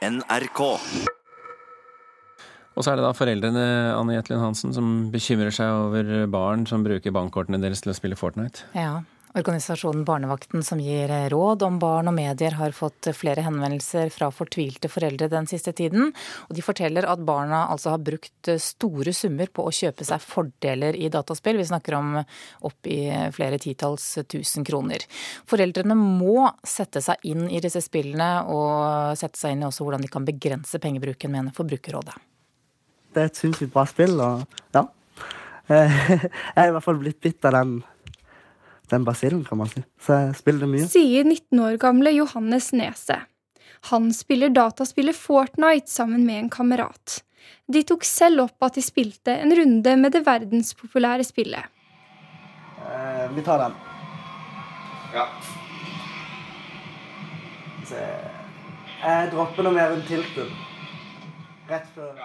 NRK. 0.00 0.60
Og 2.78 2.84
så 2.84 2.92
er 2.92 3.00
det 3.00 3.04
da 3.04 3.12
foreldrene 3.12 3.64
Anne 3.92 4.14
Jetlin 4.14 4.40
Hansen, 4.40 4.72
som 4.72 5.10
bekymrer 5.12 5.52
seg 5.52 5.68
over 5.68 6.24
barn 6.32 6.64
som 6.70 6.84
bruker 6.86 7.12
bankkortene 7.12 7.60
deres 7.60 7.82
til 7.84 7.92
å 7.92 7.96
spille 7.98 8.16
Fortnite. 8.16 8.64
Ja, 8.72 9.02
Organisasjonen 9.34 10.02
Barnevakten 10.04 10.62
som 10.62 10.80
gir 10.82 11.10
råd 11.30 11.62
om 11.62 11.76
barn 11.78 12.10
og 12.10 12.14
medier 12.16 12.56
har 12.58 12.72
fått 12.74 13.12
flere 13.14 13.44
henvendelser 13.46 14.08
fra 14.10 14.26
fortvilte 14.34 14.90
foreldre 14.90 15.28
den 15.30 15.46
siste 15.46 15.70
tiden. 15.76 16.10
Og 16.48 16.56
de 16.56 16.64
forteller 16.66 17.06
at 17.06 17.22
barna 17.22 17.60
altså 17.70 17.92
har 17.94 18.02
brukt 18.02 18.50
store 18.58 19.14
summer 19.14 19.52
på 19.54 19.68
å 19.68 19.74
kjøpe 19.74 20.06
seg 20.08 20.24
fordeler 20.24 20.98
i 20.98 21.06
dataspill. 21.14 21.60
Vi 21.60 21.68
snakker 21.70 21.94
om 22.00 22.16
opp 22.18 22.90
i 22.90 23.04
flere 23.36 23.60
titalls 23.62 24.08
tusen 24.26 24.66
kroner. 24.66 25.06
Foreldrene 25.46 25.94
må 25.94 26.48
sette 26.66 26.98
seg 27.04 27.22
inn 27.30 27.46
i 27.46 27.62
disse 27.62 27.84
spillene 27.86 28.32
og 28.50 29.14
sette 29.20 29.38
seg 29.38 29.54
inn 29.54 29.62
i 29.62 29.68
også 29.68 29.86
hvordan 29.86 30.02
de 30.02 30.10
kan 30.10 30.26
begrense 30.26 30.82
pengebruken, 30.82 31.30
mener 31.30 31.54
Forbrukerrådet. 31.54 32.18
Det 33.14 33.22
er 33.22 33.30
et 33.30 33.38
sinnssykt 33.38 33.70
bra 33.74 33.86
spill, 33.86 34.18
og 34.18 34.42
ja. 34.74 34.88
Jeg 35.70 36.58
er 36.58 36.66
i 36.66 36.74
hvert 36.74 36.82
fall 36.82 36.98
blitt 36.98 37.22
bitt 37.22 37.46
av 37.46 37.54
den 37.54 37.76
den 38.90 39.06
basillen, 39.06 39.44
kan 39.46 39.60
man 39.60 39.70
si. 39.70 39.82
Så 40.02 40.16
jeg 40.18 40.38
spiller 40.40 40.70
mye. 40.70 40.86
Sier 40.90 41.26
19 41.26 41.62
år 41.64 41.76
gamle 41.82 42.12
Johannes 42.14 42.70
Nese. 42.76 43.20
Han 43.90 44.10
spiller 44.12 44.52
dataspillet 44.52 45.16
Fortnite 45.16 45.88
sammen 45.90 46.26
med 46.26 46.44
en 46.44 46.50
kamerat. 46.52 47.20
De 47.70 47.82
tok 47.86 48.04
selv 48.04 48.44
opp 48.44 48.66
at 48.66 48.76
de 48.76 48.82
spilte 48.84 49.32
en 49.40 49.54
runde 49.56 49.94
med 49.96 50.12
det 50.12 50.24
verdenspopulære 50.26 51.24
spillet. 51.24 51.70
Eh, 52.80 53.24
vi 53.36 53.44
tar 53.46 53.62
den. 53.64 53.78
Ja. 55.14 55.24
Så 57.88 58.02
jeg 59.00 59.30
dropper 59.32 59.66
noe 59.66 59.74
mer 59.74 59.94
enn 59.96 60.04
tilten. 60.06 60.50
Rett 61.70 61.88
før. 61.94 62.20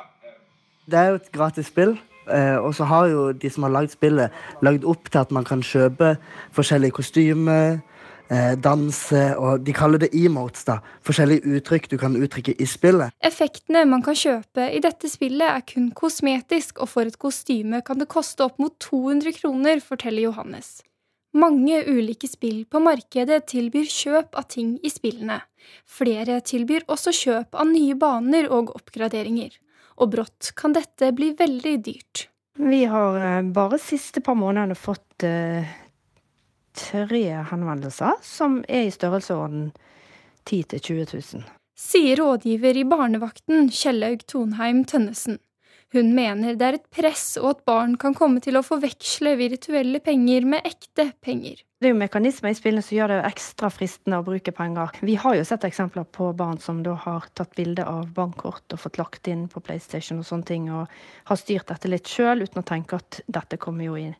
Det 0.86 1.00
er 1.00 1.13
jo 1.13 1.22
et 1.22 1.32
gratis 1.34 1.70
spill. 1.72 1.96
Eh, 2.31 2.57
og 2.57 2.73
så 2.76 2.87
har 2.90 3.09
jo 3.12 3.26
de 3.34 3.49
som 3.51 3.68
har 3.68 3.73
lagd 3.76 3.93
spillet, 3.93 4.34
lagd 4.65 4.85
opp 4.87 5.12
til 5.12 5.21
at 5.21 5.34
man 5.35 5.45
kan 5.45 5.62
kjøpe 5.65 6.15
forskjellige 6.55 6.98
kostymer, 6.98 7.82
eh, 8.29 8.55
danse, 8.57 9.23
og 9.37 9.65
de 9.65 9.73
kaller 9.73 10.01
det 10.01 10.09
emotes, 10.15 10.65
da. 10.65 10.79
Forskjellige 11.05 11.45
uttrykk 11.57 11.90
du 11.91 11.98
kan 12.01 12.15
uttrykke 12.17 12.55
i 12.57 12.65
spillet. 12.65 13.13
Effektene 13.21 13.85
man 13.85 14.01
kan 14.05 14.17
kjøpe 14.17 14.71
i 14.73 14.82
dette 14.82 15.09
spillet 15.09 15.45
er 15.45 15.62
kun 15.62 15.91
kosmetisk, 15.91 16.82
og 16.82 16.90
for 16.90 17.05
et 17.05 17.20
kostyme 17.20 17.84
kan 17.85 18.01
det 18.01 18.09
koste 18.09 18.45
opp 18.45 18.60
mot 18.60 18.73
200 18.79 19.37
kroner, 19.39 19.79
forteller 19.79 20.29
Johannes. 20.29 20.82
Mange 21.35 21.82
ulike 21.84 22.29
spill 22.32 22.63
på 22.65 22.79
markedet 22.79 23.41
tilbyr 23.51 23.89
kjøp 23.91 24.37
av 24.39 24.48
ting 24.48 24.77
i 24.82 24.89
spillene. 24.89 25.41
Flere 25.84 26.39
tilbyr 26.39 26.85
også 26.87 27.12
kjøp 27.12 27.57
av 27.60 27.67
nye 27.67 27.95
baner 27.99 28.48
og 28.48 28.71
oppgraderinger 28.77 29.57
og 29.96 30.12
brått 30.15 30.51
kan 30.60 30.76
dette 30.76 31.12
bli 31.15 31.32
veldig 31.38 31.76
dyrt. 31.85 32.27
Vi 32.55 32.85
har 32.88 33.20
eh, 33.20 33.41
bare 33.55 33.79
siste 33.82 34.21
par 34.24 34.38
månedene 34.40 34.77
fått 34.79 35.26
eh, 35.27 35.68
tre 36.76 37.26
henvendelser 37.51 38.20
som 38.23 38.62
er 38.68 38.88
i 38.88 38.93
størrelsesorden 38.93 39.71
10 40.46 40.63
000-20 40.77 41.35
000. 41.35 41.46
Sier 41.76 42.21
rådgiver 42.21 42.77
i 42.79 42.85
Barnevakten 42.88 43.70
Kjellaug 43.73 44.23
Tonheim 44.32 44.85
Tønnesen. 44.88 45.40
Hun 45.96 46.10
mener 46.12 46.57
det 46.60 46.65
er 46.68 46.76
et 46.76 46.90
press, 46.91 47.38
og 47.40 47.54
at 47.54 47.62
barn 47.70 47.93
kan 47.96 48.15
komme 48.18 48.41
til 48.43 48.57
å 48.60 48.63
forveksle 48.68 49.32
virtuelle 49.40 50.01
penger 50.04 50.43
med 50.51 50.65
ekte 50.68 51.05
penger. 51.24 51.62
Det 51.79 51.88
er 51.88 51.93
jo 51.93 51.99
mekanismer 52.01 52.51
i 52.51 52.57
spillene 52.57 52.84
som 52.84 52.98
gjør 52.98 53.13
det 53.13 53.20
ekstra 53.29 53.70
fristende 53.71 54.20
å 54.20 54.26
bruke 54.27 54.51
penger. 54.55 54.91
Vi 55.07 55.16
har 55.21 55.38
jo 55.38 55.46
sett 55.48 55.63
eksempler 55.63 56.04
på 56.18 56.34
barn 56.35 56.60
som 56.60 56.82
da 56.84 56.98
har 56.99 57.29
tatt 57.40 57.55
bilde 57.55 57.88
av 57.88 58.12
bankkort 58.18 58.76
og 58.76 58.82
fått 58.84 58.99
lagt 58.99 59.32
inn 59.32 59.48
på 59.48 59.63
PlayStation 59.63 60.20
og 60.20 60.27
sånne 60.27 60.49
ting, 60.51 60.68
og 60.68 60.91
har 61.32 61.40
styrt 61.40 61.71
dette 61.71 61.91
litt 61.93 62.12
sjøl 62.12 62.43
uten 62.43 62.60
å 62.60 62.68
tenke 62.68 62.99
at 62.99 63.21
dette 63.40 63.62
kommer 63.62 63.88
jo 63.88 63.96
inn 64.01 64.19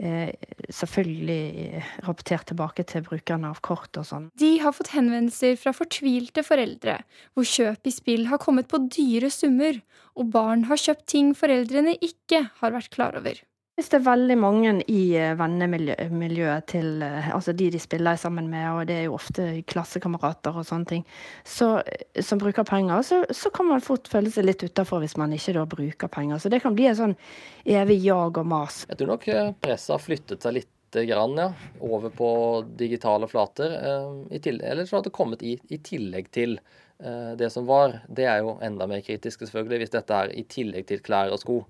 selvfølgelig 0.00 1.82
rapportert 2.06 2.48
tilbake 2.48 2.86
til 2.88 3.04
brukerne 3.04 3.50
av 3.50 3.60
kort 3.64 3.98
og 4.00 4.06
sånn. 4.08 4.30
De 4.40 4.54
har 4.62 4.72
fått 4.76 4.94
henvendelser 4.94 5.58
fra 5.60 5.74
fortvilte 5.76 6.44
foreldre, 6.46 7.00
hvor 7.34 7.48
kjøp 7.48 7.90
i 7.90 7.94
spill 7.94 8.26
har 8.30 8.40
kommet 8.42 8.70
på 8.70 8.80
dyre 8.88 9.30
summer, 9.34 9.82
og 10.16 10.32
barn 10.32 10.66
har 10.70 10.80
kjøpt 10.80 11.06
ting 11.12 11.34
foreldrene 11.36 11.98
ikke 12.00 12.46
har 12.62 12.74
vært 12.74 12.92
klar 12.94 13.18
over. 13.20 13.38
Hvis 13.80 13.88
det 13.88 14.02
er 14.02 14.10
veldig 14.10 14.34
mange 14.36 14.72
i 14.92 15.14
eh, 15.16 15.30
vennemiljøet 15.40 16.66
til 16.68 17.00
eh, 17.00 17.30
altså 17.32 17.54
de 17.56 17.70
de 17.72 17.78
spiller 17.80 18.18
sammen 18.20 18.50
med, 18.52 18.66
og 18.76 18.82
det 18.90 18.96
er 18.98 19.06
jo 19.06 19.14
ofte 19.16 19.46
klassekamerater 19.72 20.52
og 20.52 20.66
sånne 20.68 20.88
ting, 20.90 21.06
så, 21.48 21.70
som 22.20 22.42
bruker 22.42 22.66
penger, 22.68 23.00
så, 23.08 23.22
så, 23.32 23.48
kan 23.48 23.70
man 23.70 23.80
fort 23.80 24.10
føle 24.12 24.28
seg 24.34 24.44
litt 24.44 24.66
utafor 24.66 25.00
hvis 25.00 25.16
man 25.16 25.32
ikke 25.32 25.56
da 25.56 25.64
bruker 25.64 26.12
penger. 26.12 26.42
Så 26.44 26.52
det 26.52 26.60
kan 26.60 26.76
bli 26.76 26.90
en 26.90 27.00
sånn 27.00 27.16
evig 27.64 28.02
jag 28.04 28.42
og 28.42 28.52
mas. 28.52 28.82
Jeg 28.92 29.00
tror 29.00 29.14
nok 29.14 29.26
eh, 29.32 29.50
presset 29.64 29.96
har 29.96 30.04
flyttet 30.10 30.44
seg 30.44 30.58
litt 30.58 31.00
grann, 31.08 31.40
ja, 31.40 31.48
over 31.80 32.12
på 32.12 32.30
digitale 32.76 33.32
flater. 33.32 33.80
eller 34.28 34.84
så 34.84 34.98
har 34.98 35.08
det 35.08 35.16
kommet 35.16 35.40
i, 35.40 35.56
i 35.72 35.80
tillegg 35.80 36.28
til 36.36 36.58
det 37.00 37.48
som 37.48 37.64
var. 37.64 38.02
Det 38.12 38.28
er 38.28 38.42
jo 38.44 38.58
enda 38.60 38.84
mer 38.90 39.00
kritisk, 39.00 39.46
selvfølgelig, 39.46 39.86
hvis 39.86 39.96
dette 39.96 40.24
er 40.24 40.36
i 40.36 40.44
tillegg 40.44 40.90
til 40.90 41.00
klær 41.00 41.32
og 41.32 41.40
sko 41.40 41.62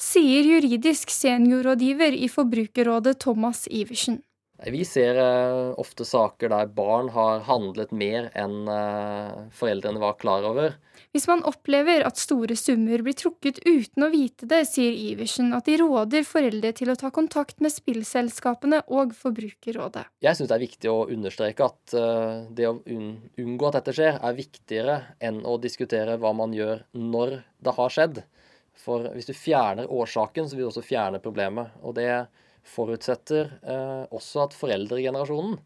sier 0.00 0.48
juridisk 0.48 1.12
seniorrådgiver 1.12 2.16
i 2.16 2.28
Forbrukerrådet 2.32 3.18
Thomas 3.20 3.66
Iversen. 3.68 4.22
Vi 4.60 4.84
ser 4.84 5.16
eh, 5.16 5.72
ofte 5.80 6.04
saker 6.04 6.50
der 6.52 6.68
barn 6.76 7.08
har 7.14 7.40
handlet 7.46 7.94
mer 7.96 8.28
enn 8.36 8.68
eh, 8.68 9.46
foreldrene 9.56 10.02
var 10.02 10.18
klar 10.20 10.44
over. 10.44 10.74
Hvis 11.16 11.24
man 11.30 11.40
opplever 11.48 12.04
at 12.04 12.20
store 12.20 12.54
summer 12.60 13.00
blir 13.02 13.16
trukket 13.16 13.62
uten 13.64 14.04
å 14.04 14.10
vite 14.12 14.44
det, 14.50 14.60
sier 14.68 14.92
Iversen 14.92 15.54
at 15.56 15.64
de 15.66 15.78
råder 15.80 16.26
foreldre 16.28 16.74
til 16.76 16.92
å 16.92 16.98
ta 17.00 17.08
kontakt 17.14 17.64
med 17.64 17.72
spillselskapene 17.72 18.82
og 18.92 19.16
Forbrukerrådet. 19.16 20.04
Jeg 20.22 20.36
syns 20.36 20.52
det 20.52 20.58
er 20.58 20.66
viktig 20.66 20.92
å 20.92 20.98
understreke 21.08 21.70
at 21.70 21.96
eh, 21.96 22.36
det 22.52 22.68
å 22.68 22.76
unngå 22.84 23.70
at 23.70 23.80
dette 23.80 23.96
skjer, 23.96 24.20
er 24.20 24.36
viktigere 24.36 25.00
enn 25.24 25.40
å 25.48 25.56
diskutere 25.62 26.20
hva 26.20 26.34
man 26.36 26.52
gjør 26.56 26.84
når 26.92 27.40
det 27.64 27.76
har 27.80 27.96
skjedd. 27.96 28.22
For 28.80 29.10
hvis 29.14 29.28
du 29.28 29.34
fjerner 29.36 29.90
årsaken, 29.92 30.48
så 30.48 30.56
vil 30.56 30.66
du 30.66 30.70
også 30.70 30.84
fjerne 30.86 31.20
problemet. 31.22 31.74
Og 31.84 31.96
det 31.98 32.08
forutsetter 32.66 33.52
eh, 33.60 34.04
også 34.12 34.46
at 34.46 34.56
foreldregenerasjonen, 34.56 35.58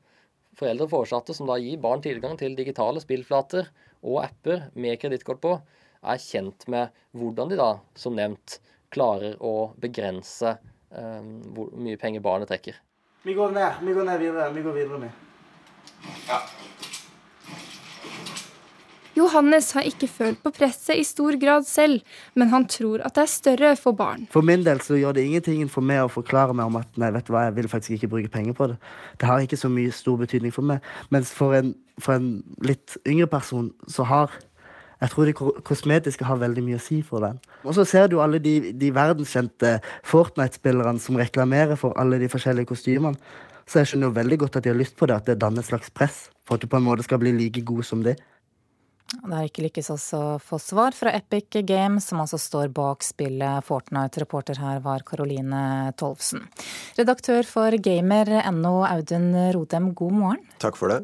foreldre 0.59 0.87
og 0.87 0.93
foresatte 0.93 1.35
som 1.35 1.49
da 1.51 1.59
gir 1.59 1.81
barn 1.83 2.03
tilgang 2.03 2.39
til 2.39 2.55
digitale 2.59 3.03
spillflater 3.03 3.71
og 4.05 4.21
apper 4.23 4.69
med 4.79 5.01
kredittkort 5.03 5.43
på, 5.43 5.57
er 6.05 6.21
kjent 6.21 6.67
med 6.71 6.95
hvordan 7.17 7.51
de 7.51 7.59
da, 7.59 7.71
som 7.99 8.17
nevnt, 8.17 8.59
klarer 8.95 9.39
å 9.43 9.73
begrense 9.81 10.55
eh, 10.55 11.31
hvor 11.55 11.73
mye 11.75 11.99
penger 12.01 12.23
barnet 12.25 12.51
trekker. 12.53 12.79
Vi 13.25 13.35
går 13.35 13.57
ned. 13.57 13.81
Vi 13.83 13.97
går 13.97 14.11
ned 14.11 14.21
videre. 14.21 14.51
Vi 14.53 14.63
går 14.63 14.79
videre 14.83 15.01
med. 15.07 15.25
Ja. 16.29 16.43
Johannes 19.15 19.71
har 19.77 19.87
ikke 19.87 20.09
følt 20.11 20.41
på 20.43 20.51
presset 20.55 20.99
i 20.99 21.05
stor 21.07 21.37
grad 21.41 21.67
selv, 21.69 22.01
men 22.35 22.51
han 22.51 22.67
tror 22.71 23.05
at 23.07 23.15
det 23.15 23.23
er 23.23 23.31
større 23.31 23.75
for 23.79 23.95
barn. 23.95 24.27
For 24.33 24.43
min 24.43 24.65
del 24.67 24.81
så 24.83 24.99
gjør 24.99 25.15
det 25.15 25.27
ingenting 25.29 25.69
for 25.71 25.87
meg 25.87 26.03
å 26.03 26.11
forklare 26.11 26.57
meg 26.57 26.71
om 26.71 26.81
at 26.81 26.99
nei, 26.99 27.13
vet 27.15 27.29
du 27.29 27.35
hva, 27.35 27.45
jeg 27.47 27.57
vil 27.61 27.71
faktisk 27.71 27.99
ikke 27.99 28.11
bruke 28.17 28.33
penger 28.33 28.59
på 28.59 28.73
det. 28.73 28.81
Det 29.21 29.31
har 29.31 29.45
ikke 29.45 29.61
så 29.61 29.71
mye 29.71 29.95
stor 29.95 30.19
betydning 30.19 30.55
for 30.55 30.67
meg. 30.67 30.83
Mens 31.15 31.31
for 31.35 31.55
en, 31.55 31.77
for 32.03 32.19
en 32.19 32.43
litt 32.67 32.99
yngre 33.07 33.31
person 33.31 33.71
så 33.87 34.09
har 34.11 34.35
jeg 35.01 35.11
tror 35.11 35.27
det 35.29 35.35
kosmetiske 35.67 36.25
har 36.25 36.39
veldig 36.41 36.63
mye 36.65 36.79
å 36.79 36.83
si 36.83 37.01
for 37.05 37.21
den. 37.21 37.41
Og 37.67 37.75
så 37.77 37.85
ser 37.85 38.07
du 38.09 38.21
alle 38.25 38.39
de, 38.41 38.73
de 38.73 38.93
verdenskjente 38.95 39.75
Fortnite-spillerne 40.07 41.03
som 41.03 41.19
reklamerer 41.21 41.77
for 41.77 41.93
alle 42.01 42.21
de 42.23 42.31
forskjellige 42.33 42.71
kostymene. 42.71 43.19
Så 43.69 43.81
jeg 43.81 43.91
skjønner 43.91 44.09
jo 44.09 44.17
veldig 44.17 44.39
godt 44.45 44.57
at 44.57 44.65
de 44.65 44.73
har 44.73 44.79
lyst 44.79 44.97
på 44.97 45.09
det, 45.09 45.19
at 45.19 45.29
det 45.29 45.41
danner 45.43 45.65
et 45.65 45.69
slags 45.69 45.93
press 45.93 46.29
for 46.45 46.57
at 46.57 46.65
du 46.65 46.71
på 46.71 46.79
en 46.81 46.87
måte 46.87 47.05
skal 47.05 47.21
bli 47.21 47.35
like 47.37 47.65
god 47.65 47.85
som 47.85 48.05
de. 48.05 48.15
Det 49.23 49.33
har 49.33 49.47
ikke 49.49 49.65
lykkes 49.67 49.91
oss 49.95 50.07
å 50.17 50.23
få 50.43 50.59
svar 50.63 50.97
fra 50.97 51.13
Epic 51.15 51.61
Games, 51.67 52.09
som 52.11 52.23
altså 52.23 52.39
står 52.41 52.73
bak 52.75 53.05
spillet 53.07 53.67
Fortnite. 53.67 54.23
Reporter 54.25 54.59
her 54.63 54.81
var 54.85 55.05
Caroline 55.07 55.93
Tolvsen. 56.01 56.47
Redaktør 56.99 57.47
for 57.49 57.77
gamer.no, 57.77 58.75
Audun 58.89 59.29
Rodem, 59.57 59.93
god 59.97 60.17
morgen. 60.19 60.43
Takk 60.63 60.81
for 60.81 60.93
det. 60.93 61.03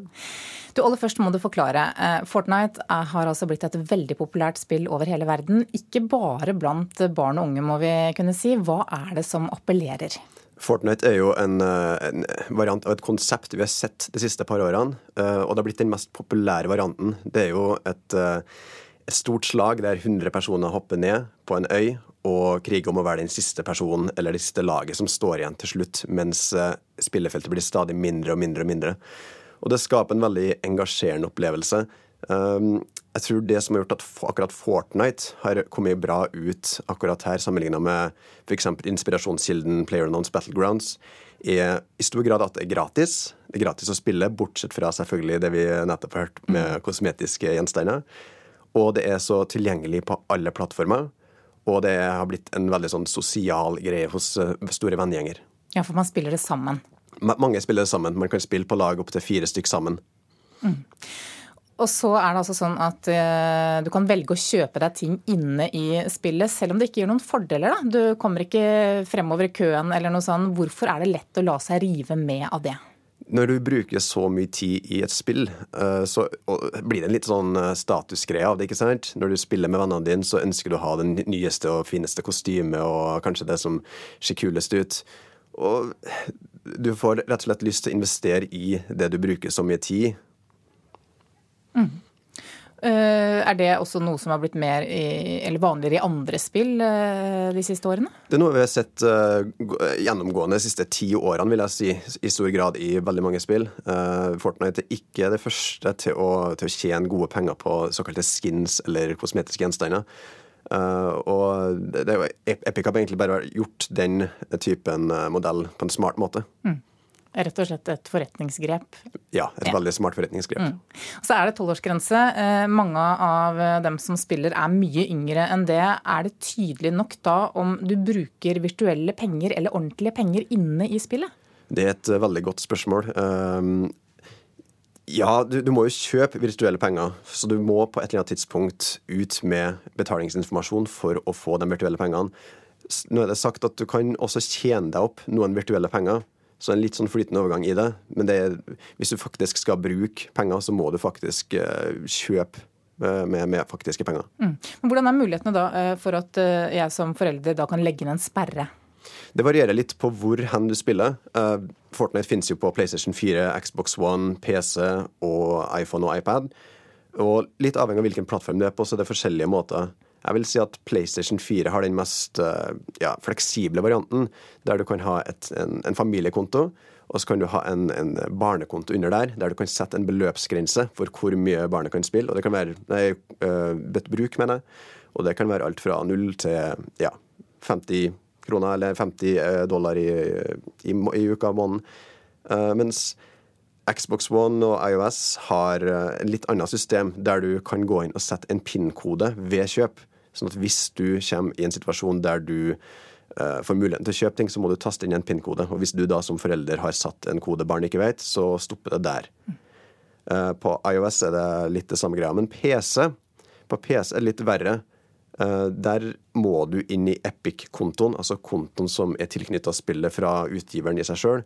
Du, 0.75 0.83
aller 0.85 0.99
først 0.99 1.19
må 1.19 1.31
du 1.33 1.39
forklare. 1.43 1.87
Eh, 1.99 2.19
Fortnite 2.29 2.85
har 2.87 3.27
altså 3.27 3.47
blitt 3.49 3.65
et 3.67 3.75
veldig 3.75 4.15
populært 4.19 4.61
spill 4.61 4.87
over 4.91 5.09
hele 5.09 5.27
verden. 5.27 5.65
Ikke 5.75 6.03
bare 6.11 6.55
blant 6.55 7.03
barn 7.15 7.41
og 7.41 7.49
unge, 7.49 7.65
må 7.65 7.79
vi 7.81 7.91
kunne 8.17 8.35
si. 8.37 8.55
Hva 8.55 8.83
er 9.01 9.17
det 9.19 9.27
som 9.27 9.49
appellerer? 9.51 10.15
Fortnite 10.61 11.07
er 11.09 11.17
jo 11.17 11.31
en, 11.37 11.57
eh, 11.61 12.09
en, 12.09 12.25
variant 12.53 12.85
av 12.85 12.93
et 12.93 13.01
konsept 13.01 13.55
vi 13.55 13.63
har 13.63 13.71
sett 13.71 14.09
de 14.13 14.21
siste 14.21 14.45
par 14.45 14.61
årene. 14.61 14.97
Eh, 15.17 15.41
og 15.41 15.55
det 15.55 15.61
har 15.61 15.67
blitt 15.67 15.81
den 15.81 15.93
mest 15.93 16.11
populære 16.13 16.69
varianten. 16.69 17.15
Det 17.25 17.47
er 17.47 17.49
jo 17.55 17.77
et, 17.85 18.13
eh, 18.13 18.41
et 19.07 19.13
stort 19.13 19.45
slag 19.45 19.81
der 19.81 19.97
100 19.97 20.29
personer 20.29 20.69
hopper 20.69 20.97
ned 20.97 21.27
på 21.45 21.57
en 21.57 21.65
øy 21.71 21.97
og 22.23 22.61
kriger 22.63 22.89
om 22.89 23.01
å 23.01 23.03
være 23.03 23.25
den 23.25 23.33
siste 23.33 23.63
personen 23.63 24.11
eller 24.15 24.31
det 24.31 24.41
siste 24.41 24.61
laget 24.61 24.95
som 24.95 25.07
står 25.07 25.39
igjen 25.39 25.57
til 25.57 25.69
slutt, 25.69 26.05
mens 26.07 26.53
spillefeltet 27.01 27.49
blir 27.49 27.65
stadig 27.65 27.95
mindre 27.95 28.33
og 28.33 28.37
mindre 28.37 28.61
og 28.61 28.67
mindre. 28.67 28.95
Og 29.63 29.71
det 29.71 29.79
skaper 29.81 30.13
en 30.13 30.21
veldig 30.21 30.61
engasjerende 30.61 31.25
opplevelse. 31.25 31.87
Jeg 33.11 33.23
tror 33.25 33.41
det 33.43 33.59
som 33.63 33.75
har 33.75 33.83
gjort 33.83 33.97
at 33.97 34.03
akkurat 34.29 34.53
Fortnite 34.55 35.33
har 35.41 35.59
kommet 35.73 35.99
bra 35.99 36.23
ut 36.31 36.77
akkurat 36.91 37.23
her, 37.27 37.41
sammenligna 37.43 37.79
med 37.83 38.15
f.eks. 38.47 38.69
inspirasjonskilden 38.87 39.83
PlayerUnknown's 39.89 40.31
Battlegrounds, 40.31 40.95
er 41.43 41.81
i 41.99 42.05
stor 42.05 42.23
grad 42.23 42.43
at 42.45 42.55
det 42.55 42.63
er 42.63 42.71
gratis. 42.71 43.33
Det 43.49 43.59
er 43.59 43.65
gratis 43.65 43.91
å 43.91 43.97
spille, 43.97 44.29
bortsett 44.31 44.75
fra 44.75 44.93
selvfølgelig 44.95 45.41
det 45.43 45.49
vi 45.51 45.65
nettopp 45.89 46.15
har 46.15 46.29
hørt 46.29 46.39
med 46.47 46.77
mm. 46.77 46.83
kosmetiske 46.85 47.55
gjenstander. 47.57 48.05
Og 48.79 48.93
det 48.95 49.03
er 49.09 49.19
så 49.19 49.41
tilgjengelig 49.49 50.05
på 50.07 50.15
alle 50.31 50.53
plattformer. 50.55 51.09
Og 51.67 51.81
det 51.83 51.97
har 51.99 52.23
blitt 52.29 52.47
en 52.55 52.69
veldig 52.71 52.93
sånn 52.93 53.09
sosial 53.09 53.75
greie 53.83 54.07
hos 54.09 54.33
eh, 54.39 54.55
store 54.71 54.97
vennegjenger. 54.97 55.41
Ja, 55.75 55.83
for 55.83 55.97
man 55.97 56.07
spiller 56.07 56.31
det 56.31 56.39
sammen. 56.41 56.79
Mange 57.21 57.59
spiller 57.61 57.83
det 57.83 57.91
sammen. 57.91 58.15
Man 58.17 58.31
kan 58.31 58.41
spille 58.41 58.65
på 58.65 58.79
lag 58.79 59.03
opptil 59.03 59.23
fire 59.23 59.49
stykk 59.49 59.67
sammen. 59.69 59.99
Mm. 60.63 60.79
Og 61.81 61.89
så 61.89 62.11
er 62.19 62.29
det 62.33 62.43
altså 62.43 62.55
sånn 62.55 62.77
at 62.81 63.09
uh, 63.09 63.79
du 63.81 63.89
kan 63.93 64.05
velge 64.09 64.35
å 64.35 64.39
kjøpe 64.39 64.81
deg 64.83 64.97
ting 64.99 65.17
inne 65.33 65.67
i 65.73 66.03
spillet, 66.11 66.51
selv 66.53 66.75
om 66.75 66.81
det 66.81 66.91
ikke 66.91 67.01
gir 67.01 67.09
noen 67.09 67.23
fordeler. 67.23 67.73
Da. 67.73 67.89
Du 67.89 68.19
kommer 68.21 68.45
ikke 68.45 69.01
fremover 69.09 69.49
i 69.49 69.55
køen 69.55 69.93
eller 69.95 70.13
noe 70.13 70.25
sånt. 70.25 70.53
Hvorfor 70.57 70.93
er 70.93 71.03
det 71.03 71.11
lett 71.15 71.41
å 71.41 71.45
la 71.47 71.57
seg 71.63 71.81
rive 71.81 72.17
med 72.19 72.45
av 72.51 72.61
det? 72.65 72.77
Når 73.31 73.47
du 73.47 73.55
bruker 73.63 74.01
så 74.03 74.25
mye 74.33 74.49
tid 74.51 74.87
i 74.91 75.01
et 75.05 75.13
spill, 75.13 75.45
uh, 75.77 76.03
så 76.09 76.27
blir 76.83 77.01
det 77.01 77.09
en 77.09 77.15
litt 77.15 77.29
sånn 77.29 77.55
eh, 77.55 77.73
statusgreie 77.79 78.47
av 78.49 78.57
det. 78.59 78.67
ikke 78.67 78.77
sant? 78.77 79.13
Når 79.15 79.31
du 79.31 79.39
spiller 79.39 79.71
med 79.71 79.79
vennene 79.81 80.05
dine, 80.05 80.27
så 80.27 80.41
ønsker 80.41 80.73
du 80.73 80.77
å 80.77 80.83
ha 80.83 80.95
den 80.99 81.15
nyeste 81.23 81.71
og 81.71 81.87
fineste 81.89 82.25
kostymet 82.27 82.81
og 82.83 83.21
kanskje 83.25 83.47
det 83.53 83.57
som 83.61 83.79
ser 84.19 84.37
kulest 84.41 84.75
ut. 84.75 85.03
Og 85.57 85.93
du 86.77 86.91
får 86.97 87.23
rett 87.23 87.39
og 87.39 87.47
slett 87.47 87.63
lyst 87.65 87.85
til 87.85 87.93
å 87.93 88.01
investere 88.01 88.51
i 88.51 88.81
det 88.89 89.13
du 89.13 89.17
bruker 89.21 89.53
så 89.53 89.63
mye 89.65 89.79
tid 89.81 90.19
er 92.89 93.57
det 93.59 93.69
også 93.77 93.99
noe 94.01 94.17
som 94.17 94.33
har 94.33 94.39
blitt 94.41 94.55
mer 94.59 94.85
i, 94.87 95.39
eller 95.45 95.61
vanligere 95.61 95.99
i 95.99 96.01
andre 96.01 96.39
spill 96.41 96.81
uh, 96.81 97.51
de 97.53 97.63
siste 97.65 97.85
årene? 97.89 98.09
Det 98.29 98.37
er 98.37 98.41
noe 98.41 98.55
vi 98.55 98.63
har 98.63 98.71
sett 98.71 99.05
uh, 99.05 99.45
gjennomgående 100.01 100.57
de 100.57 100.65
siste 100.65 100.87
ti 100.89 101.11
årene, 101.17 101.51
vil 101.53 101.63
jeg 101.65 101.75
si, 101.75 102.17
i 102.25 102.33
stor 102.33 102.49
grad 102.53 102.79
i 102.81 102.95
veldig 102.99 103.25
mange 103.25 103.41
spill. 103.43 103.67
Fortnite 104.41 104.85
er 104.85 104.97
ikke 104.97 105.31
det 105.33 105.41
første 105.43 105.95
til 106.01 106.17
å, 106.17 106.29
til 106.57 106.69
å, 106.69 106.75
tjene 106.81 107.11
gode 107.11 107.29
penger 107.33 107.57
på 107.59 107.79
såkalte 107.93 108.25
skins 108.25 108.79
eller 108.87 109.13
kosmetiske 109.19 109.65
gjenstander. 109.65 110.05
og 110.71 111.81
det, 111.93 112.05
det, 112.07 112.17
Epic 112.47 112.87
har 112.87 112.95
egentlig 112.95 113.19
bare 113.19 113.41
gjort 113.51 113.89
den 113.89 114.25
typen 114.57 115.11
modell 115.33 115.67
på 115.77 115.85
en 115.85 115.93
smart 115.93 116.21
måte. 116.21 116.45
Mm 116.65 116.79
rett 117.31 117.61
og 117.63 117.67
slett 117.69 117.91
et 117.93 118.11
forretningsgrep. 118.11 118.99
Ja, 119.31 119.47
et 119.55 119.69
ja. 119.69 119.73
veldig 119.75 119.93
smart 119.95 120.17
forretningsgrep. 120.17 120.61
Mm. 120.61 121.01
Så 121.23 121.35
er 121.37 121.47
det 121.47 121.55
tolvårsgrense. 121.59 122.23
Eh, 122.43 122.65
mange 122.71 123.05
av 123.27 123.61
dem 123.85 123.99
som 124.01 124.19
spiller 124.19 124.55
er 124.57 124.73
mye 124.73 125.07
yngre 125.07 125.47
enn 125.53 125.65
det. 125.69 125.81
Er 125.81 126.27
det 126.27 126.35
tydelig 126.43 126.93
nok 126.95 127.17
da 127.25 127.37
om 127.59 127.77
du 127.81 127.95
bruker 127.95 128.61
virtuelle 128.63 129.15
penger 129.17 129.55
eller 129.57 129.75
ordentlige 129.77 130.15
penger 130.19 130.47
inne 130.51 130.89
i 130.89 130.99
spillet? 131.01 131.31
Det 131.71 131.87
er 131.87 131.95
et 131.95 132.11
eh, 132.11 132.21
veldig 132.21 132.45
godt 132.51 132.63
spørsmål. 132.63 133.13
Ja, 135.11 135.41
du, 135.43 135.59
du, 135.65 135.71
må 135.73 135.87
jo 135.87 135.93
kjøpe 135.93 136.39
virtuelle 136.39 136.79
penger, 136.79 137.15
så 137.25 137.49
du 137.49 137.57
må 137.59 137.83
på 137.89 137.99
et 137.99 138.11
eller 138.11 138.21
annet 138.21 138.35
tidspunkt 138.35 138.99
ut 139.09 139.39
med 139.43 139.79
betalingsinformasjon 139.99 140.87
for 140.91 141.19
å 141.25 141.33
få 141.35 141.57
de 141.59 141.67
virtuelle 141.71 141.99
pengene. 141.99 142.31
Nå 143.11 143.23
er 143.23 143.31
det 143.31 143.39
sagt 143.39 143.65
at 143.67 143.75
du 143.79 143.87
kan 143.89 144.13
også 144.21 144.43
tjene 144.43 144.91
deg 144.93 145.09
opp 145.09 145.23
noen 145.31 145.55
virtuelle 145.57 145.89
penger 145.91 146.23
så 146.61 146.73
en 146.73 146.81
litt 146.81 146.97
sånn 146.97 147.09
flytende 147.09 147.41
overgang 147.41 147.65
i 147.65 147.75
det. 147.77 147.87
Men 148.13 148.27
det 148.29 148.35
er, 148.37 148.57
hvis 149.01 149.13
du 149.13 149.17
faktisk 149.19 149.57
skal 149.61 149.79
bruke 149.81 150.29
penger, 150.37 150.61
så 150.61 150.75
må 150.75 150.91
du 150.93 150.99
faktisk 151.01 151.55
uh, 151.57 152.03
kjøpe 152.05 152.61
uh, 153.01 153.23
med, 153.25 153.47
med, 153.49 153.63
faktiske 153.71 154.05
penger. 154.07 154.27
Mm. 154.41 154.53
Men 154.59 154.91
Hvordan 154.91 155.09
er 155.09 155.17
mulighetene 155.17 155.55
da 155.55 155.65
uh, 155.73 155.95
for 156.01 156.19
at 156.19 156.37
jeg 156.75 156.93
som 156.93 157.15
forelder 157.17 157.57
da 157.57 157.65
kan 157.69 157.81
legge 157.81 158.05
inn 158.05 158.13
en 158.13 158.21
sperre? 158.21 158.69
Det 159.33 159.45
varierer 159.47 159.73
litt 159.73 159.95
på 159.97 160.11
hvor 160.13 160.37
hen 160.51 160.67
du 160.69 160.75
spiller. 160.77 161.15
Fortnite 161.95 162.29
finnes 162.29 162.51
jo 162.51 162.57
på 162.61 162.69
PlayStation 162.75 163.15
4, 163.17 163.47
Xbox 163.63 163.95
One, 163.97 164.35
PC 164.43 164.83
og 165.25 165.63
iPhone 165.73 166.05
og 166.05 166.19
iPad. 166.19 166.51
Og 167.17 167.49
litt 167.63 167.79
avhengig 167.79 168.03
av 168.03 168.05
hvilken 168.05 168.27
plattform 168.29 168.61
du 168.61 168.67
er 168.67 168.75
på, 168.75 168.85
så 168.85 168.99
det 168.99 169.07
er 169.07 169.09
forskjellige 169.09 169.49
måter 169.49 169.89
jeg 170.21 170.37
vil 170.37 170.45
si 170.45 170.59
at 170.61 170.77
PlayStation 170.85 171.39
4 171.41 171.71
har 171.73 171.85
den 171.85 171.97
mest 171.97 172.39
eh, 172.41 172.77
ja, 173.01 173.15
fleksible 173.25 173.81
varianten, 173.81 174.27
der 174.69 174.77
du 174.77 174.85
kan 174.85 175.01
ha 175.01 175.21
et, 175.25 175.49
en, 175.57 175.79
en, 175.87 175.97
familiekonto, 175.97 176.67
og 177.11 177.19
så 177.19 177.31
kan 177.31 177.41
du 177.41 177.47
ha 177.49 177.63
en, 177.67 177.89
en, 177.95 178.13
barnekonto 178.39 178.95
under 178.95 179.11
der, 179.11 179.33
der 179.35 179.51
du 179.51 179.57
kan 179.57 179.69
sette 179.69 179.97
en 179.97 180.05
beløpsgrense 180.07 180.87
for 180.97 181.09
hvor 181.17 181.35
mye 181.35 181.65
barnet 181.71 181.91
kan 181.95 182.05
spille. 182.07 182.29
Og 182.29 182.37
det 182.37 182.45
kan 182.45 182.53
være 182.55 182.77
nei, 182.87 183.09
uh, 183.43 183.73
bruk, 184.07 184.37
mener 184.39 184.61
jeg. 184.61 184.77
Og 185.17 185.25
det 185.27 185.33
kan 185.35 185.49
være 185.51 185.65
alt 185.67 185.81
fra 185.83 185.97
null 186.07 186.29
til 186.39 186.85
ja, 187.01 187.11
50 187.67 188.13
kroner 188.45 188.77
eller 188.77 188.95
50 188.95 189.67
dollar 189.67 189.99
i, 189.99 190.07
i, 190.87 190.95
i 190.95 191.25
uka 191.33 191.49
av 191.49 191.57
måneden. 191.59 191.83
Uh, 192.47 192.71
mens 192.79 193.17
Xbox 193.91 194.31
One 194.31 194.63
og 194.69 194.77
iOS 194.85 195.19
har 195.49 195.83
en 195.83 196.31
litt 196.31 196.47
annet 196.53 196.71
system, 196.71 197.11
der 197.17 197.43
du 197.43 197.57
kan 197.65 197.83
gå 197.89 198.05
inn 198.05 198.15
og 198.15 198.23
sette 198.23 198.47
en 198.53 198.63
PIN-kode 198.63 199.33
ved 199.35 199.67
kjøp. 199.73 199.99
Sånn 200.35 200.51
at 200.51 200.57
hvis 200.59 200.83
du 200.95 201.19
kommer 201.19 201.57
i 201.59 201.65
en 201.67 201.73
situasjon 201.75 202.21
der 202.23 202.43
du 202.43 202.73
uh, 202.73 203.59
får 203.65 203.77
muligheten 203.77 204.07
til 204.07 204.15
å 204.15 204.19
kjøpe 204.21 204.39
ting, 204.39 204.51
så 204.51 204.63
må 204.63 204.71
du 204.71 204.77
taste 204.79 205.07
inn 205.07 205.15
en 205.17 205.25
PIN-kode. 205.25 205.67
Og 205.71 205.81
hvis 205.81 205.95
du 205.97 206.05
da 206.09 206.21
som 206.25 206.39
forelder 206.41 206.83
har 206.83 206.95
satt 206.95 207.27
en 207.31 207.41
kode 207.43 207.67
barn 207.67 207.87
ikke 207.87 208.01
vet, 208.01 208.23
så 208.23 208.53
stopper 208.61 208.97
det 208.97 209.03
der. 209.09 209.31
Uh, 210.31 210.53
på 210.55 210.77
iOS 210.87 211.23
er 211.27 211.35
det 211.35 211.49
litt 211.75 211.91
det 211.91 211.99
samme 211.99 212.19
greia. 212.19 212.33
Men 212.37 212.49
PC, 212.51 213.09
på 213.67 213.81
PC 213.83 214.15
er 214.15 214.23
det 214.23 214.29
litt 214.29 214.45
verre. 214.47 214.79
Uh, 215.41 215.67
der 215.71 216.13
må 216.37 216.63
du 216.69 216.79
inn 216.83 217.09
i 217.11 217.19
Epic-kontoen, 217.27 218.15
altså 218.19 218.39
kontoen 218.39 218.91
som 218.91 219.17
er 219.19 219.31
tilknytta 219.31 219.73
spillet 219.75 220.15
fra 220.15 220.45
utgiveren 220.47 221.01
i 221.01 221.07
seg 221.07 221.19
sjøl 221.19 221.43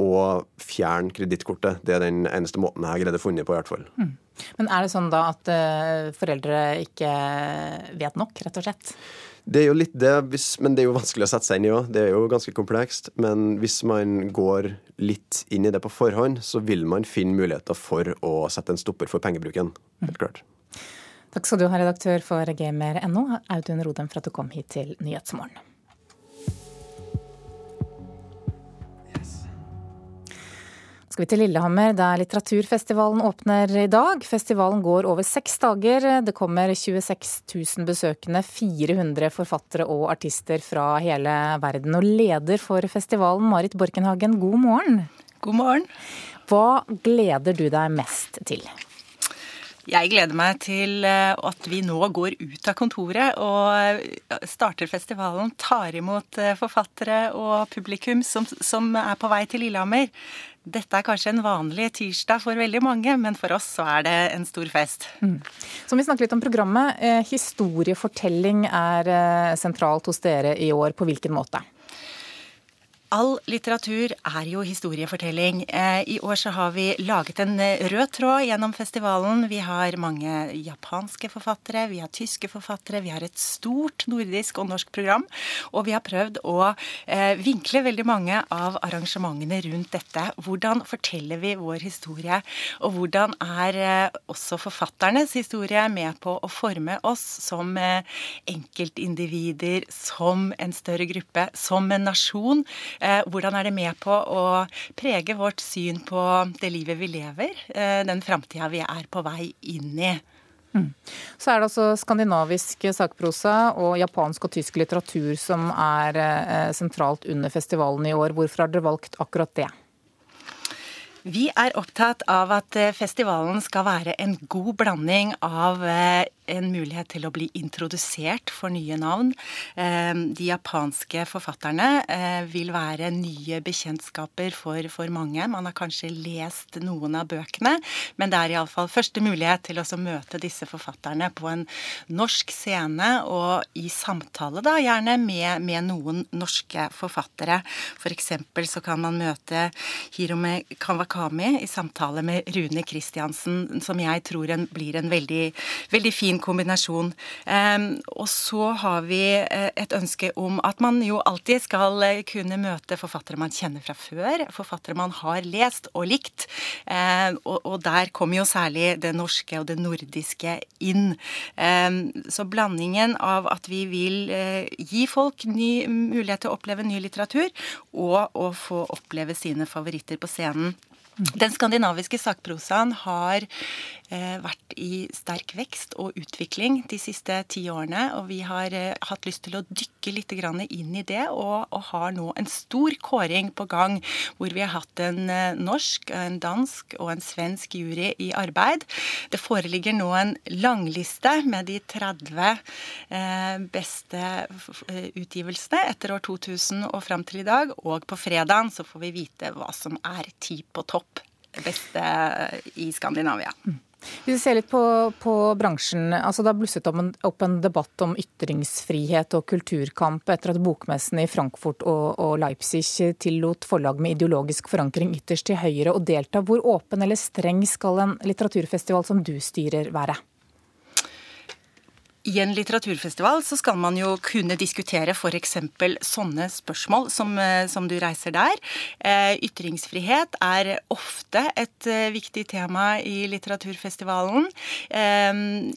og 0.00 0.48
fjerne 0.58 1.12
kredittkortet. 1.14 1.82
Det 1.86 1.94
er 1.94 2.02
den 2.02 2.24
eneste 2.26 2.58
måten 2.58 2.82
jeg 2.82 2.90
har 2.90 3.02
greid 3.04 3.18
å 3.18 3.22
funnet 3.22 3.46
på. 3.46 3.54
i 3.54 3.58
hvert 3.60 3.70
fall. 3.70 3.84
Mm. 3.94 4.16
Men 4.58 4.70
er 4.72 4.84
det 4.84 4.92
sånn 4.92 5.10
da 5.12 5.26
at 5.32 5.50
uh, 5.50 6.10
foreldre 6.16 6.64
ikke 6.84 7.12
vet 8.00 8.18
nok, 8.20 8.34
rett 8.44 8.60
og 8.60 8.66
slett? 8.66 8.94
Det 9.44 9.60
er 9.60 9.68
jo 9.68 9.76
litt 9.76 9.92
det, 9.92 10.14
men 10.64 10.72
det 10.72 10.82
er 10.82 10.88
jo 10.88 10.96
vanskelig 10.96 11.26
å 11.26 11.30
sette 11.34 11.50
seg 11.50 11.60
inn 11.60 11.66
i 11.68 11.74
òg. 11.74 11.90
Det 11.92 12.06
er 12.06 12.14
jo 12.14 12.24
ganske 12.32 12.54
komplekst. 12.56 13.10
Men 13.20 13.58
hvis 13.60 13.82
man 13.84 14.30
går 14.32 14.70
litt 15.04 15.42
inn 15.52 15.68
i 15.68 15.72
det 15.74 15.82
på 15.84 15.92
forhånd, 15.92 16.40
så 16.40 16.62
vil 16.64 16.86
man 16.88 17.04
finne 17.04 17.36
muligheter 17.36 17.76
for 17.76 18.14
å 18.24 18.34
sette 18.52 18.72
en 18.72 18.80
stopper 18.80 19.10
for 19.10 19.20
pengebruken. 19.24 19.74
Helt 20.06 20.20
klart. 20.22 20.40
Takk 21.34 21.50
skal 21.50 21.60
du 21.60 21.66
ha, 21.68 21.76
redaktør 21.76 22.24
for 22.24 22.48
gamer.no, 22.56 23.26
Audun 23.52 23.84
Rodem, 23.84 24.08
for 24.08 24.22
at 24.22 24.30
du 24.30 24.32
kom 24.32 24.48
hit 24.54 24.70
til 24.78 24.94
Nyhetsmorgen. 25.02 25.73
Skal 31.14 31.22
vi 31.22 31.30
til 31.30 31.42
Lillehammer, 31.44 31.92
der 31.94 32.18
litteraturfestivalen 32.18 33.20
åpner 33.22 33.70
i 33.84 33.86
dag. 33.86 34.24
Festivalen 34.26 34.80
går 34.82 35.06
over 35.06 35.22
seks 35.22 35.60
dager. 35.62 36.08
Det 36.26 36.34
kommer 36.34 36.72
26 36.74 37.60
000 37.78 37.86
besøkende, 37.86 38.40
400 38.42 39.30
forfattere 39.30 39.86
og 39.86 40.08
artister 40.10 40.58
fra 40.58 40.96
hele 41.04 41.36
verden. 41.62 41.94
Og 41.94 42.02
leder 42.02 42.58
for 42.58 42.82
festivalen, 42.90 43.46
Marit 43.46 43.76
Borkenhagen, 43.78 44.40
god 44.42 44.58
morgen. 44.58 45.04
God 45.46 45.58
morgen. 45.60 45.86
Hva 46.50 46.82
gleder 47.06 47.54
du 47.54 47.68
deg 47.70 47.94
mest 47.94 48.42
til? 48.50 48.66
Jeg 49.84 50.08
gleder 50.08 50.32
meg 50.32 50.62
til 50.64 51.04
eh, 51.04 51.34
at 51.36 51.66
vi 51.68 51.82
nå 51.84 51.98
går 52.16 52.38
ut 52.40 52.68
av 52.70 52.76
kontoret 52.78 53.36
og 53.36 53.68
eh, 53.76 54.46
starter 54.48 54.88
festivalen. 54.88 55.52
Tar 55.60 55.94
imot 56.00 56.40
eh, 56.40 56.56
forfattere 56.56 57.28
og 57.36 57.68
publikum 57.70 58.24
som, 58.24 58.48
som 58.64 58.94
er 58.96 59.14
på 59.20 59.28
vei 59.28 59.42
til 59.44 59.66
Lillehammer. 59.66 60.08
Dette 60.64 60.96
er 60.96 61.04
kanskje 61.04 61.34
en 61.34 61.42
vanlig 61.44 61.90
tirsdag 61.98 62.40
for 62.40 62.56
veldig 62.56 62.80
mange, 62.80 63.12
men 63.20 63.36
for 63.36 63.52
oss 63.52 63.66
så 63.76 63.84
er 63.98 64.06
det 64.06 64.14
en 64.32 64.46
stor 64.48 64.68
fest. 64.72 65.04
Mm. 65.20 65.36
Så 65.84 65.98
vi 65.98 66.06
snakker 66.06 66.24
litt 66.24 66.36
om 66.36 66.40
programmet. 66.40 66.96
Historiefortelling 67.28 68.64
er 68.70 69.12
sentralt 69.60 70.08
hos 70.08 70.24
dere 70.24 70.56
i 70.56 70.72
år. 70.72 70.96
På 70.96 71.04
hvilken 71.04 71.36
måte? 71.36 71.60
All 73.14 73.36
litteratur 73.46 74.10
er 74.10 74.48
jo 74.50 74.64
historiefortelling. 74.66 75.60
Eh, 75.68 76.00
I 76.16 76.18
år 76.26 76.34
så 76.40 76.50
har 76.50 76.72
vi 76.74 76.96
laget 76.98 77.38
en 77.44 77.60
eh, 77.62 77.84
rød 77.86 78.10
tråd 78.16 78.42
gjennom 78.48 78.72
festivalen. 78.74 79.44
Vi 79.46 79.60
har 79.62 79.94
mange 80.02 80.50
japanske 80.58 81.30
forfattere, 81.30 81.84
vi 81.92 82.00
har 82.02 82.10
tyske 82.10 82.50
forfattere, 82.50 82.98
vi 83.04 83.12
har 83.14 83.22
et 83.22 83.38
stort 83.38 84.08
nordisk 84.10 84.58
og 84.58 84.66
norsk 84.72 84.90
program. 84.90 85.22
Og 85.70 85.86
vi 85.86 85.94
har 85.94 86.02
prøvd 86.02 86.40
å 86.42 86.72
eh, 86.72 87.38
vinkle 87.38 87.84
veldig 87.86 88.06
mange 88.08 88.40
av 88.50 88.80
arrangementene 88.82 89.62
rundt 89.68 89.94
dette. 89.94 90.34
Hvordan 90.42 90.82
forteller 90.88 91.38
vi 91.44 91.54
vår 91.60 91.86
historie, 91.86 92.40
og 92.82 92.98
hvordan 92.98 93.38
er 93.38 94.10
også 94.26 94.58
forfatternes 94.58 95.36
historie 95.38 95.86
med 95.92 96.18
på 96.24 96.34
å 96.34 96.48
forme 96.50 96.98
oss 97.06 97.22
som 97.44 97.76
enkeltindivider, 97.78 99.86
som 99.92 100.50
en 100.58 100.72
større 100.74 101.06
gruppe, 101.06 101.46
som 101.54 101.92
en 101.94 102.08
nasjon. 102.10 102.66
Eh, 103.04 103.22
hvordan 103.28 103.56
er 103.58 103.68
det 103.68 103.74
med 103.76 103.98
på 104.00 104.12
å 104.12 104.44
prege 104.96 105.36
vårt 105.36 105.60
syn 105.60 106.00
på 106.08 106.20
det 106.60 106.70
livet 106.72 106.96
vi 107.00 107.10
lever, 107.18 107.52
eh, 107.68 108.00
den 108.06 108.22
framtida 108.24 108.70
vi 108.72 108.80
er 108.80 109.04
på 109.10 109.22
vei 109.26 109.52
inn 109.74 109.98
i? 109.98 110.14
Mm. 110.74 110.88
Så 111.38 111.52
er 111.52 111.60
det 111.60 111.68
altså 111.68 111.92
skandinavisk 112.00 112.88
sakprosa 112.96 113.74
og 113.78 113.94
japansk 114.00 114.48
og 114.48 114.54
tysk 114.56 114.80
litteratur 114.80 115.36
som 115.38 115.68
er 115.70 116.18
eh, 116.18 116.72
sentralt 116.74 117.28
under 117.30 117.52
festivalen 117.52 118.08
i 118.08 118.16
år. 118.16 118.34
Hvorfor 118.34 118.64
har 118.64 118.72
dere 118.72 118.88
valgt 118.88 119.20
akkurat 119.22 119.52
det? 119.54 119.68
Vi 121.24 121.46
er 121.56 121.76
opptatt 121.80 122.24
av 122.28 122.50
at 122.52 122.76
festivalen 122.92 123.62
skal 123.64 123.86
være 123.86 124.16
en 124.20 124.34
god 124.48 124.74
blanding 124.76 125.30
av 125.40 125.80
en 126.50 126.70
mulighet 126.72 127.10
til 127.14 127.26
å 127.26 127.32
bli 127.34 127.48
introdusert 127.58 128.52
for 128.52 128.72
nye 128.74 128.98
navn. 129.00 129.32
Eh, 129.76 130.12
de 130.14 130.50
japanske 130.50 131.24
forfatterne 131.28 131.90
vil 132.50 132.70
være 132.74 133.10
nye 133.14 133.60
bekjentskaper 133.64 134.54
for, 134.56 134.80
for 134.92 135.10
mange. 135.12 135.46
Man 135.50 135.66
har 135.68 135.74
kanskje 135.76 136.10
lest 136.12 136.78
noen 136.82 137.16
av 137.18 137.28
bøkene, 137.30 137.76
men 138.20 138.32
det 138.32 138.40
er 138.40 138.56
iallfall 138.56 138.90
første 138.92 139.22
mulighet 139.24 139.68
til 139.68 139.80
å 139.80 139.86
møte 140.00 140.40
disse 140.42 140.66
forfatterne 140.68 141.30
på 141.34 141.48
en 141.50 141.64
norsk 142.12 142.52
scene 142.54 143.10
og 143.30 143.64
i 143.78 143.88
samtale, 143.92 144.62
da 144.64 144.76
gjerne 144.82 145.16
med, 145.20 145.62
med 145.64 145.88
noen 145.88 146.22
norske 146.34 146.88
forfattere. 146.94 147.60
F.eks. 147.98 148.32
så 148.70 148.82
kan 148.84 149.02
man 149.02 149.18
møte 149.20 149.68
Hirome 150.16 150.62
Kawakami 150.80 151.60
i 151.62 151.68
samtale 151.70 152.24
med 152.26 152.50
Rune 152.54 152.84
Kristiansen, 152.86 153.80
som 153.84 154.00
jeg 154.00 154.24
tror 154.28 154.52
en, 154.54 154.66
blir 154.74 154.98
en 155.00 155.10
veldig, 155.12 155.44
veldig 155.94 156.14
fin 156.14 156.33
kombinasjon. 156.42 157.12
Um, 157.46 157.86
og 158.14 158.28
så 158.30 158.70
har 158.80 159.04
vi 159.08 159.20
uh, 159.42 159.70
et 159.76 159.94
ønske 159.96 160.30
om 160.40 160.60
at 160.66 160.80
man 160.84 161.00
jo 161.04 161.20
alltid 161.26 161.64
skal 161.66 161.98
uh, 162.02 162.22
kunne 162.28 162.58
møte 162.60 162.98
forfattere 163.00 163.40
man 163.40 163.54
kjenner 163.54 163.84
fra 163.84 163.96
før, 163.98 164.46
forfattere 164.54 164.98
man 164.98 165.14
har 165.22 165.46
lest 165.46 165.90
og 165.94 166.08
likt. 166.10 166.46
Og, 167.44 167.76
der 167.84 168.10
kommer 168.14 168.38
jo 168.38 168.44
særlig 168.48 168.94
det 169.02 169.12
norske 169.16 169.58
og 169.60 169.66
det 169.68 169.76
nordiske 169.80 170.56
inn. 170.84 171.14
Så 172.32 172.46
blandingen 172.48 173.16
av 173.22 173.48
at 173.50 173.68
vi 173.70 173.84
vil 173.90 174.32
gi 174.78 175.04
folk 175.10 175.46
ny 175.48 175.86
mulighet 175.90 176.44
til 176.44 176.52
å 176.52 176.56
oppleve 176.58 176.86
ny 176.86 177.00
litteratur, 177.02 177.50
og 177.92 178.34
å 178.34 178.50
få 178.56 178.84
oppleve 178.94 179.36
sine 179.38 179.68
favoritter 179.70 180.20
på 180.20 180.30
scenen. 180.30 180.74
Den 181.14 181.52
skandinaviske 181.54 182.18
sakprosaen 182.18 182.90
har 183.04 183.44
eh, 183.44 184.03
vært 184.12 184.74
i 184.76 185.06
sterk 185.14 185.54
vekst 185.56 185.94
og 186.00 186.16
utvikling 186.18 186.82
de 186.90 186.98
siste 187.00 187.36
ti 187.50 187.64
årene. 187.72 188.10
Og 188.18 188.28
vi 188.28 188.40
har 188.46 188.74
eh, 188.76 188.92
hatt 189.08 189.26
lyst 189.28 189.44
til 189.46 189.58
å 189.58 189.64
dykke 189.68 190.14
litt 190.14 190.34
inn 190.34 190.94
i 190.94 191.04
det, 191.06 191.28
og, 191.30 191.66
og, 191.70 191.82
har 191.90 192.12
nå 192.12 192.32
en 192.36 192.46
stor 192.46 192.94
kåring 193.00 193.50
på 193.52 193.64
gang 193.70 194.00
hvor 194.36 194.52
vi 194.52 194.60
har 194.60 194.72
hatt 194.74 195.00
en 195.00 195.30
eh, 195.30 195.56
norsk, 195.56 196.10
en 196.10 196.38
dansk 196.40 196.96
og 196.98 197.12
en 197.14 197.24
svensk 197.24 197.74
jury 197.74 198.12
i 198.18 198.32
arbeid. 198.32 198.84
Det 199.30 199.40
foreligger 199.40 199.96
nå 199.96 200.10
en 200.18 200.34
langliste 200.50 201.36
med 201.48 201.66
de 201.70 201.80
30 201.80 202.58
beste 203.72 204.20
utgivelsene 205.14 205.80
etter 205.90 206.14
år 206.14 206.22
2000 206.24 206.88
og 206.90 207.02
fram 207.04 207.24
til 207.26 207.42
i 207.42 207.46
dag. 207.46 207.72
Og 207.84 208.06
på 208.08 208.18
fredagen 208.18 208.72
så 208.74 208.84
får 208.86 209.04
vi 209.06 209.14
vite 209.22 209.52
hva 209.54 209.70
som 209.76 209.96
er 210.04 210.28
ti 210.42 210.62
på 210.64 210.84
topp 210.88 211.22
beste 211.62 212.04
i 212.74 212.90
Skandinavia. 212.92 213.52
Hvis 214.24 214.34
vi 214.34 214.38
ser 214.40 214.58
litt 214.58 214.70
på, 214.70 214.82
på 215.20 215.34
bransjen. 215.58 216.12
altså 216.16 216.42
Det 216.42 216.52
har 216.52 216.58
blusset 216.58 216.90
opp 216.90 217.00
en, 217.00 217.12
opp 217.26 217.46
en, 217.46 217.56
debatt 217.64 218.04
om 218.04 218.14
ytringsfrihet 218.20 219.36
og 219.38 219.46
kulturkamp 219.50 220.28
etter 220.32 220.54
at 220.54 220.60
bokmessene 220.64 221.24
i 221.24 221.30
Frankfurt 221.30 221.86
og, 221.86 222.04
og, 222.18 222.36
Leipzig 222.42 222.84
tillot 223.20 223.66
forlag 223.68 224.02
med 224.02 224.16
ideologisk 224.16 224.68
forankring 224.72 225.14
ytterst 225.16 225.48
til 225.48 225.60
høyre 225.60 225.94
å 225.94 226.02
delta. 226.02 226.44
Hvor 226.44 226.64
åpen 226.76 227.04
eller 227.04 227.18
streng 227.20 227.64
skal 227.68 228.02
en 228.04 228.16
litteraturfestival 228.26 229.06
som 229.06 229.22
du 229.24 229.36
styrer 229.40 229.92
være? 229.94 230.18
I 232.24 232.38
en 232.40 232.54
litteraturfestival 232.56 233.42
så 233.44 233.56
skal 233.60 233.76
man 233.76 233.98
jo 234.00 234.14
kunne 234.24 234.56
diskutere 234.56 235.12
f.eks. 235.12 235.58
sånne 236.08 236.46
spørsmål 236.48 237.10
som, 237.12 237.34
eh, 237.36 237.66
som, 237.68 237.84
du 237.84 237.98
reiser 238.00 238.32
der. 238.32 238.54
Eh, 239.04 239.34
ytringsfrihet 239.44 240.38
er 240.40 240.70
ofte 240.88 241.42
et 241.52 241.88
eh, 241.90 242.08
viktig 242.14 242.46
tema 242.48 242.96
i 243.04 243.26
litteraturfestivalen. 243.28 244.48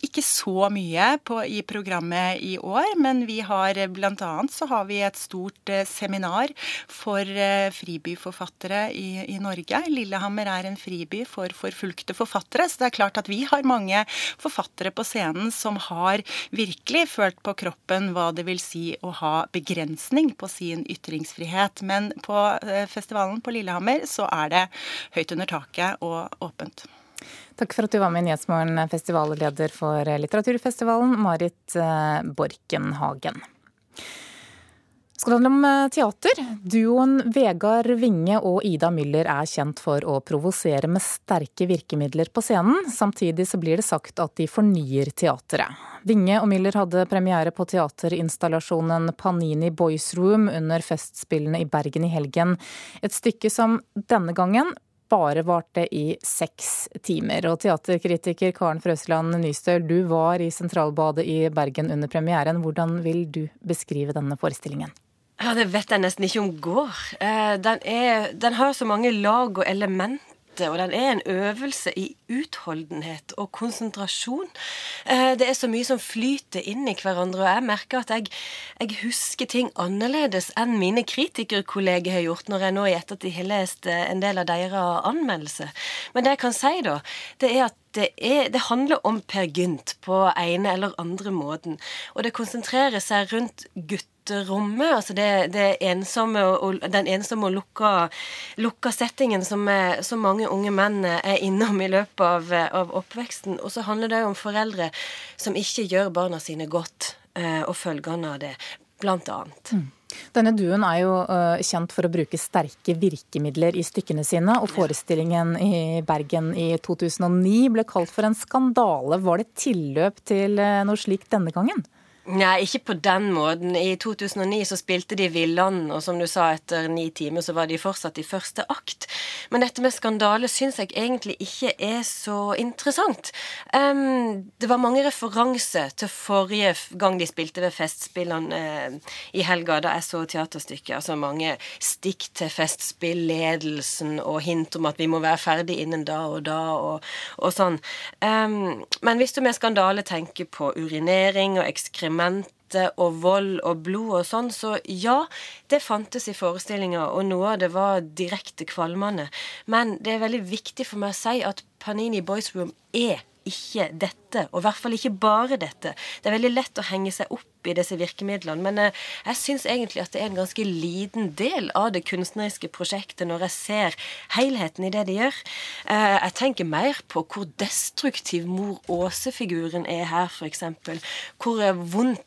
Ikke 0.08 0.24
så 0.24 0.70
mye 0.72 1.10
på, 1.28 1.42
i 1.44 1.60
programmet 1.68 2.40
i 2.40 2.56
år, 2.58 2.96
men 2.96 3.26
vi 3.28 3.42
har 3.44 3.76
bl.a. 3.92 4.32
så 4.52 4.70
har 4.72 4.88
vi 4.88 5.02
et 5.04 5.20
stort 5.20 5.72
seminar 5.90 6.54
for 6.88 7.28
fribyforfattere 7.76 8.86
i, 8.96 9.10
i 9.36 9.38
Norge. 9.44 9.82
Lillehammer 9.92 10.48
er 10.54 10.70
en 10.70 10.80
friby 10.80 11.26
for 11.28 11.52
forfulgte 11.56 12.16
forfattere, 12.16 12.70
så 12.70 12.84
det 12.84 12.90
er 12.90 12.98
klart 13.02 13.20
at 13.20 13.32
vi 13.32 13.44
har 13.50 13.68
mange 13.68 14.06
forfattere 14.40 14.94
på 14.96 15.06
scenen 15.08 15.52
som 15.52 15.80
har 15.90 16.24
virkelig 16.56 17.06
følt 17.12 17.42
på 17.44 17.56
kroppen 17.64 18.12
hva 18.16 18.30
det 18.36 18.46
vil 18.48 18.62
si 18.62 18.92
å 19.02 19.14
ha 19.22 19.34
begrensning 19.54 20.34
på 20.38 20.50
sin 20.52 20.86
ytringsfrihet. 20.90 21.84
Men 21.88 22.12
på 22.26 22.38
eh, 22.62 22.86
festivalen 22.90 23.42
på 23.42 23.56
Lillehammer 23.56 24.06
så 24.10 24.30
er 24.30 24.54
det 24.54 24.64
høyt 25.18 25.36
under 25.36 25.52
taket 25.58 26.06
og 26.06 26.44
åpent. 26.44 26.88
Takk 27.58 27.74
for 27.74 27.88
at 27.88 27.94
du 27.94 27.98
var 27.98 28.12
med 28.14 28.26
i 28.26 28.30
Nyhetsmorgen, 28.30 28.78
festivalleder 28.92 29.74
for 29.74 30.06
litteraturfestivalen, 30.22 31.16
Marit 31.18 31.76
eh, 31.76 32.20
Borkenhagen. 32.38 33.42
Skal 35.18 35.32
det 35.32 35.36
handle 35.36 35.50
om 35.50 35.66
eh, 35.66 35.90
teater? 35.90 36.42
Duoen 36.62 37.32
Vegard 37.34 37.88
Winge 37.98 38.38
og 38.38 38.60
Ida 38.64 38.92
Müller 38.94 39.26
er 39.26 39.48
kjent 39.50 39.80
for 39.82 40.06
å 40.06 40.20
provosere 40.22 40.86
med 40.92 41.02
sterke 41.02 41.66
virkemidler 41.66 42.30
på 42.30 42.44
scenen. 42.46 42.86
Samtidig 42.94 43.48
så 43.50 43.58
blir 43.58 43.82
det 43.82 43.88
sagt 43.88 44.22
at 44.22 44.36
de 44.38 44.46
fornyer 44.46 45.10
teatret. 45.18 45.74
Winge 46.06 46.38
og 46.38 46.46
Müller 46.52 46.78
hadde 46.78 47.08
premiere 47.10 47.50
på 47.52 47.66
teaterinstallasjonen 47.66 49.10
Panini 49.18 49.72
Boys 49.74 50.12
Room 50.14 50.52
under 50.54 50.86
Festspillene 50.86 51.64
i 51.64 51.66
Bergen 51.66 52.06
i 52.06 52.14
helgen. 52.14 52.54
Et 53.02 53.18
stykke 53.18 53.50
som 53.50 53.80
denne 53.98 54.38
gangen 54.38 54.70
bare 55.10 55.42
varte 55.48 55.88
i 55.96 56.14
seks 56.22 56.90
timer. 57.02 57.50
Og 57.50 57.58
teaterkritiker 57.66 58.54
Karen 58.54 58.84
Frøsland 58.86 59.34
Nystøl, 59.42 59.82
du 59.88 60.04
var 60.14 60.46
i 60.46 60.52
Sentralbadet 60.54 61.26
i 61.26 61.40
Bergen 61.50 61.90
under 61.90 62.12
premieren. 62.12 62.62
Hvordan 62.62 63.00
vil 63.02 63.26
du 63.32 63.44
beskrive 63.66 64.14
denne 64.14 64.38
forestillingen? 64.38 64.94
Ja, 65.38 65.54
Det 65.54 65.68
vet 65.74 65.92
jeg 65.94 66.02
nesten 66.02 66.26
ikke 66.26 66.42
om 66.42 66.56
går. 66.62 67.04
Eh, 67.22 67.58
den, 67.62 67.84
er, 67.86 68.32
den 68.34 68.58
har 68.58 68.74
så 68.74 68.86
mange 68.86 69.12
lag 69.12 69.58
og 69.58 69.66
elementer 69.68 70.26
og 70.66 70.78
den 70.80 70.94
er 70.94 71.12
en 71.12 71.22
øvelse 71.26 71.92
i 72.00 72.16
utholdenhet 72.30 73.34
og 73.38 73.52
konsentrasjon. 73.52 74.48
Eh, 75.06 75.38
det 75.40 75.50
er 75.50 75.54
så 75.54 75.70
mye 75.70 75.86
som 75.86 76.00
flyter 76.02 76.66
inn 76.66 76.88
i 76.90 76.96
hverandre, 76.98 77.44
og 77.44 77.52
jeg 77.52 77.66
merker 77.68 78.02
at 78.02 78.14
jeg, 78.16 78.32
jeg 78.80 78.98
husker 79.04 79.46
ting 79.46 79.72
annerledes 79.78 80.50
enn 80.58 80.78
mine 80.82 81.04
kritikerkolleger 81.08 82.18
har 82.18 82.26
gjort, 82.26 82.50
når 82.50 82.66
jeg 82.66 82.78
nå 82.78 82.86
i 82.88 82.96
ettertid 82.98 83.36
har 83.38 83.50
lest 83.52 83.86
eh, 83.86 84.06
en 84.10 84.24
del 84.24 84.42
av 84.42 84.50
deres 84.50 85.06
anmeldelser. 85.06 85.74
Men 86.16 86.26
det 86.26 86.38
jeg 86.38 86.44
kan 86.48 86.58
si, 86.58 86.74
da, 86.88 87.00
det 87.44 87.54
er 87.54 87.68
at 87.70 87.78
det, 87.98 88.12
er, 88.18 88.50
det, 88.54 88.68
handler 88.70 89.02
om 89.08 89.22
Per 89.26 89.48
Gynt 89.50 89.96
på 90.06 90.28
ene 90.38 90.76
eller 90.76 90.96
andre 91.02 91.34
måten. 91.34 91.80
Og 92.16 92.26
det 92.26 92.36
konsentrerer 92.38 93.02
seg 93.04 93.34
rundt 93.34 93.66
gutter 93.76 94.46
rommet, 94.50 94.92
altså 94.92 95.16
det, 95.16 95.28
det 95.54 95.78
ensomme 95.88 96.44
og, 96.44 96.82
den 96.92 97.08
ensomme 97.08 97.48
og 97.48 97.56
lukka, 97.56 97.92
lukka 98.60 98.92
settingen 98.92 99.46
som, 99.48 99.64
er, 99.72 100.04
så 100.04 100.20
mange 100.20 100.50
unge 100.52 100.74
menn 100.76 101.00
er 101.08 101.40
innom 101.42 101.80
i 101.82 101.90
løpet 101.92 102.26
av, 102.28 102.52
av 102.82 102.96
oppveksten. 103.02 103.60
Og 103.62 103.74
så 103.74 103.86
handler 103.88 104.12
det 104.12 104.24
jo 104.24 104.32
om 104.34 104.38
foreldre 104.38 104.92
som 105.40 105.58
ikke 105.58 105.88
gjør 105.88 106.12
barna 106.14 106.42
sine 106.44 106.68
godt, 106.70 107.16
eh, 107.40 107.64
og 107.64 107.76
følgene 107.80 108.36
av 108.36 108.44
det, 108.44 108.56
blant 109.02 109.32
annet. 109.32 109.74
Mm. 109.74 109.88
Denne 110.36 110.54
duoen 110.56 110.86
er 110.88 111.02
jo 111.02 111.14
uh, 111.28 111.60
kjent 111.64 111.94
for 111.96 112.08
å 112.08 112.12
bruke 112.12 112.40
sterke 112.40 112.96
virkemidler 113.00 113.76
i 113.76 113.84
stykkene 113.86 114.24
sine, 114.28 114.60
og 114.62 114.72
forestillingen 114.72 115.56
i 115.60 116.02
Bergen 116.08 116.54
i 116.56 116.70
2009 116.84 117.74
ble 117.76 117.88
kalt 117.88 118.14
for 118.14 118.28
en 118.28 118.38
skandale. 118.38 119.20
Var 119.24 119.44
det 119.44 119.50
tilløp 119.60 120.24
til 120.28 120.60
uh, 120.62 120.84
noe 120.88 121.00
slikt 121.00 121.32
denne 121.34 121.54
gangen? 121.56 121.84
Nei, 122.28 122.66
ikke 122.66 122.90
på 122.90 122.94
den 123.00 123.30
måten. 123.32 123.72
I 123.80 123.94
2009 123.96 124.66
så 124.68 124.76
spilte 124.76 125.16
de 125.16 125.30
Villand, 125.32 125.86
og 125.96 126.02
som 126.04 126.18
du 126.20 126.26
sa, 126.28 126.50
etter 126.58 126.90
ni 126.92 127.06
timer 127.16 127.44
så 127.46 127.54
var 127.56 127.70
de 127.70 127.78
fortsatt 127.80 128.18
i 128.20 128.26
første 128.28 128.66
akt. 128.68 129.08
Men 129.48 129.64
dette 129.64 129.80
med 129.80 129.96
skandale 129.96 130.50
syns 130.52 130.76
jeg 130.82 130.92
egentlig 130.92 131.38
ikke 131.40 131.72
er 131.80 132.02
så 132.04 132.52
interessant. 132.60 133.32
Um, 133.72 134.52
det 134.60 134.68
var 134.68 134.82
mange 134.84 135.06
referanser 135.06 135.94
til 135.96 136.12
forrige 136.12 136.74
gang 137.00 137.16
de 137.16 137.30
spilte 137.30 137.64
ved 137.64 137.72
Festspillene 137.78 138.60
uh, 138.60 139.16
i 139.32 139.48
helga, 139.48 139.80
da 139.86 139.96
jeg 139.96 140.08
så 140.10 140.26
teaterstykket. 140.28 140.98
Altså 141.00 141.16
mange 141.16 141.56
stikk 141.80 142.28
til 142.36 142.52
Festspillledelsen 142.52 144.18
og 144.20 144.42
hint 144.44 144.76
om 144.76 144.90
at 144.92 145.00
vi 145.00 145.08
må 145.08 145.24
være 145.24 145.40
ferdig 145.46 145.80
innen 145.86 146.04
da 146.04 146.20
og 146.28 146.44
da, 146.50 146.60
og, 146.76 147.08
og 147.40 147.56
sånn. 147.56 147.80
Um, 148.20 148.84
men 149.00 149.24
hvis 149.24 149.38
du 149.38 149.40
med 149.48 149.56
skandale 149.56 150.04
tenker 150.04 150.52
på 150.52 150.74
urinering 150.76 151.56
og 151.62 151.64
ekskrement 151.70 152.17
eksperimentet 152.18 152.98
og 153.00 153.22
vold 153.24 153.62
og 153.64 153.84
blod 153.86 154.20
og 154.20 154.26
sånn, 154.28 154.50
så 154.52 154.78
ja, 154.84 155.28
det 155.70 155.82
fantes 155.82 156.28
i 156.28 156.36
forestillinga, 156.36 157.10
og 157.14 157.26
noe 157.30 157.54
av 157.54 157.60
det 157.62 157.72
var 157.72 158.02
direkte 158.02 158.66
kvalmende. 158.66 159.30
Men 159.68 159.98
det 160.02 160.16
er 160.16 160.26
veldig 160.26 160.44
viktig 160.50 160.86
for 160.86 161.00
meg 161.00 161.16
å 161.16 161.18
si 161.18 161.44
at 161.44 161.64
Panini 161.80 162.22
Boys 162.22 162.54
Room 162.56 162.74
er 162.94 163.24
ikke 163.48 163.88
dette, 163.92 164.46
og 164.52 164.62
i 164.62 164.66
hvert 164.66 164.82
fall 164.82 164.96
ikke 164.98 165.14
bare 165.24 165.60
dette. 165.60 165.94
Det 166.22 166.30
er 166.30 166.36
veldig 166.36 166.54
lett 166.54 166.82
å 166.82 166.86
henge 166.90 167.14
seg 167.16 167.32
opp 167.34 167.68
i 167.68 167.76
disse 167.78 167.98
virkemidlene, 168.00 168.64
men 168.64 168.82
eh, 168.82 169.04
jeg 169.26 169.40
syns 169.42 169.68
egentlig 169.70 170.04
at 170.04 170.14
det 170.14 170.22
er 170.22 170.30
en 170.30 170.40
ganske 170.40 170.68
liten 170.68 171.32
del 171.40 171.72
av 171.78 171.92
det 171.96 172.06
kunstneriske 172.08 172.70
prosjektet 172.76 173.28
når 173.28 173.48
jeg 173.48 173.56
ser 173.56 174.00
helheten 174.38 174.88
i 174.88 174.94
det 174.94 175.08
de 175.10 175.20
gjør. 175.20 175.42
Eh, 175.92 176.16
jeg 176.28 176.38
tenker 176.40 176.70
mer 176.70 177.02
på 177.12 177.26
hvor 177.26 177.50
destruktiv 177.60 178.48
mor 178.50 178.80
Åse-figuren 178.92 179.88
er 179.90 180.08
her, 180.12 180.32
f.eks. 180.32 180.64
Hvor 181.42 181.64
vondt 181.84 182.24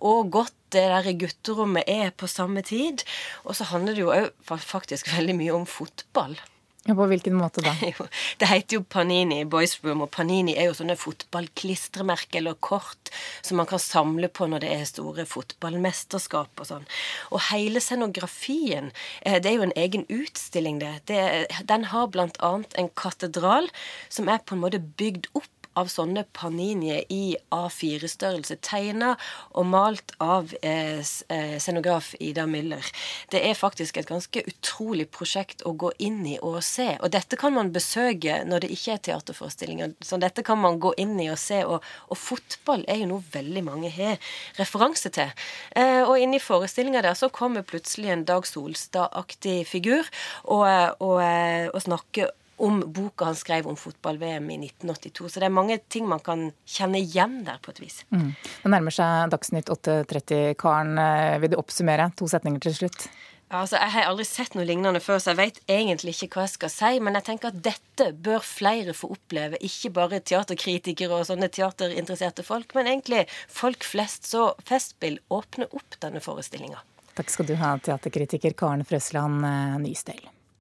og 0.00 0.30
godt 0.32 0.54
det 0.72 0.86
der 0.90 1.12
gutterommet 1.20 1.84
er 1.86 2.10
på 2.16 2.26
samme 2.26 2.62
tid. 2.62 3.04
Og 3.44 3.56
så 3.56 3.68
handler 3.68 3.94
det 3.94 4.02
jo 4.02 4.58
faktisk 4.64 5.12
veldig 5.12 5.36
mye 5.36 5.54
om 5.54 5.66
fotball. 5.68 6.38
På 6.84 7.06
hvilken 7.08 7.32
måte 7.38 7.62
da? 7.64 7.72
det 8.40 8.48
heter 8.50 8.76
jo 8.76 8.82
Panini 8.84 9.38
Boys 9.48 9.78
Room, 9.80 10.02
og 10.04 10.10
Panini 10.12 10.52
er 10.52 10.68
jo 10.68 10.74
sånne 10.76 10.98
fotballklistremerker 11.00 12.42
eller 12.42 12.58
kort 12.60 13.08
som 13.40 13.56
man 13.56 13.68
kan 13.70 13.80
samle 13.80 14.28
på 14.28 14.50
når 14.52 14.66
det 14.66 14.72
er 14.74 14.84
store 14.90 15.24
fotballmesterskap 15.28 16.60
og 16.60 16.68
sånn. 16.68 16.84
Og 17.32 17.40
hele 17.48 17.80
scenografien, 17.80 18.92
eh, 19.22 19.40
det 19.40 19.48
er 19.48 19.56
jo 19.56 19.66
en 19.70 19.76
egen 19.80 20.04
utstilling, 20.12 20.82
det. 20.84 20.92
det 21.08 21.48
den 21.72 21.88
har 21.88 22.12
blant 22.12 22.36
annet 22.44 22.76
en 22.76 22.92
katedral 22.92 23.72
som 24.12 24.28
er 24.28 24.44
på 24.44 24.58
en 24.58 24.64
måte 24.66 24.84
bygd 25.00 25.32
opp 25.32 25.63
av 25.78 25.90
sånne 25.92 26.24
paninier 26.36 27.04
i 27.12 27.36
A4-størrelse, 27.54 28.58
tegna 28.64 29.14
og 29.54 29.66
malt 29.70 30.14
av 30.22 30.54
eh, 30.62 31.00
eh, 31.00 31.56
scenograf 31.62 32.12
Ida 32.22 32.46
Müller. 32.50 32.84
Det 33.32 33.42
er 33.44 33.58
faktisk 33.58 33.98
et 33.98 34.10
ganske 34.10 34.44
utrolig 34.48 35.08
prosjekt 35.14 35.64
å 35.66 35.74
gå 35.78 35.92
inn 35.98 36.22
i 36.26 36.36
og 36.40 36.60
se. 36.64 36.92
Og 37.00 37.12
dette 37.14 37.38
kan 37.40 37.54
man 37.56 37.72
besøke 37.74 38.40
når 38.46 38.64
det 38.64 38.72
ikke 38.76 38.96
er 38.96 39.02
teaterforestillinger. 39.08 39.96
Så 40.04 40.18
dette 40.22 40.44
kan 40.46 40.60
man 40.62 40.80
gå 40.82 40.94
inn 41.00 41.16
i 41.20 41.30
og 41.32 41.40
se. 41.40 41.62
Og, 41.66 41.84
og 42.08 42.20
fotball 42.20 42.86
er 42.90 43.02
jo 43.02 43.10
noe 43.14 43.34
veldig 43.34 43.64
mange 43.66 43.92
har 43.94 44.20
referanse 44.58 45.10
til. 45.14 45.32
Eh, 45.76 46.02
og 46.04 46.18
inni 46.20 46.42
forestillinga 46.42 47.02
der 47.04 47.18
så 47.18 47.30
kommer 47.34 47.66
plutselig 47.66 48.12
en 48.14 48.24
Dag 48.28 48.46
Solstad-aktig 48.48 49.64
figur 49.68 50.06
og, 50.44 50.64
og, 51.00 51.18
eh, 51.24 51.68
og 51.72 51.82
snakker 51.84 52.32
om 52.56 52.80
boka 52.94 53.30
han 53.30 53.38
skrev 53.38 53.66
om 53.66 53.76
fotball-VM 53.78 54.50
i 54.50 54.58
1982. 54.68 55.28
Så 55.28 55.42
det 55.42 55.48
er 55.48 55.54
mange 55.54 55.78
ting 55.88 56.08
man 56.08 56.22
kan 56.24 56.48
kjenne 56.68 57.00
igjen 57.02 57.42
der, 57.46 57.60
på 57.62 57.74
et 57.74 57.82
vis. 57.82 58.02
Mm. 58.14 58.32
Det 58.62 58.72
nærmer 58.72 58.94
seg 58.94 59.34
Dagsnytt 59.34 59.70
8.30. 59.74 60.54
Karen, 60.60 60.98
eh, 60.98 61.38
vil 61.42 61.54
du 61.54 61.60
oppsummere? 61.60 62.10
To 62.18 62.28
setninger 62.30 62.62
til 62.62 62.76
slutt. 62.82 63.08
Altså, 63.54 63.76
Jeg 63.76 63.92
har 63.92 64.08
aldri 64.08 64.24
sett 64.26 64.54
noe 64.56 64.64
lignende 64.66 65.00
før, 65.04 65.20
så 65.22 65.30
jeg 65.30 65.38
vet 65.38 65.58
egentlig 65.70 66.14
ikke 66.16 66.40
hva 66.40 66.46
jeg 66.46 66.54
skal 66.56 66.72
si. 66.72 66.92
Men 67.04 67.18
jeg 67.18 67.26
tenker 67.28 67.52
at 67.52 67.60
dette 67.62 68.08
bør 68.26 68.42
flere 68.42 68.94
få 68.96 69.12
oppleve. 69.14 69.60
Ikke 69.62 69.92
bare 69.94 70.22
teaterkritikere 70.24 71.20
og 71.20 71.28
sånne 71.28 71.50
teaterinteresserte 71.52 72.46
folk, 72.46 72.74
men 72.74 72.90
egentlig 72.90 73.26
folk 73.46 73.86
flest. 73.86 74.26
Så 74.30 74.52
Festspill 74.66 75.20
åpner 75.30 75.70
opp 75.70 76.00
denne 76.02 76.24
forestillinga. 76.24 76.82
Takk 77.14 77.30
skal 77.30 77.46
du 77.46 77.54
ha, 77.60 77.76
teaterkritiker 77.78 78.56
Karen 78.58 78.82
Frøsland 78.86 79.46
eh, 79.46 79.76
Nysdøl. 79.84 80.24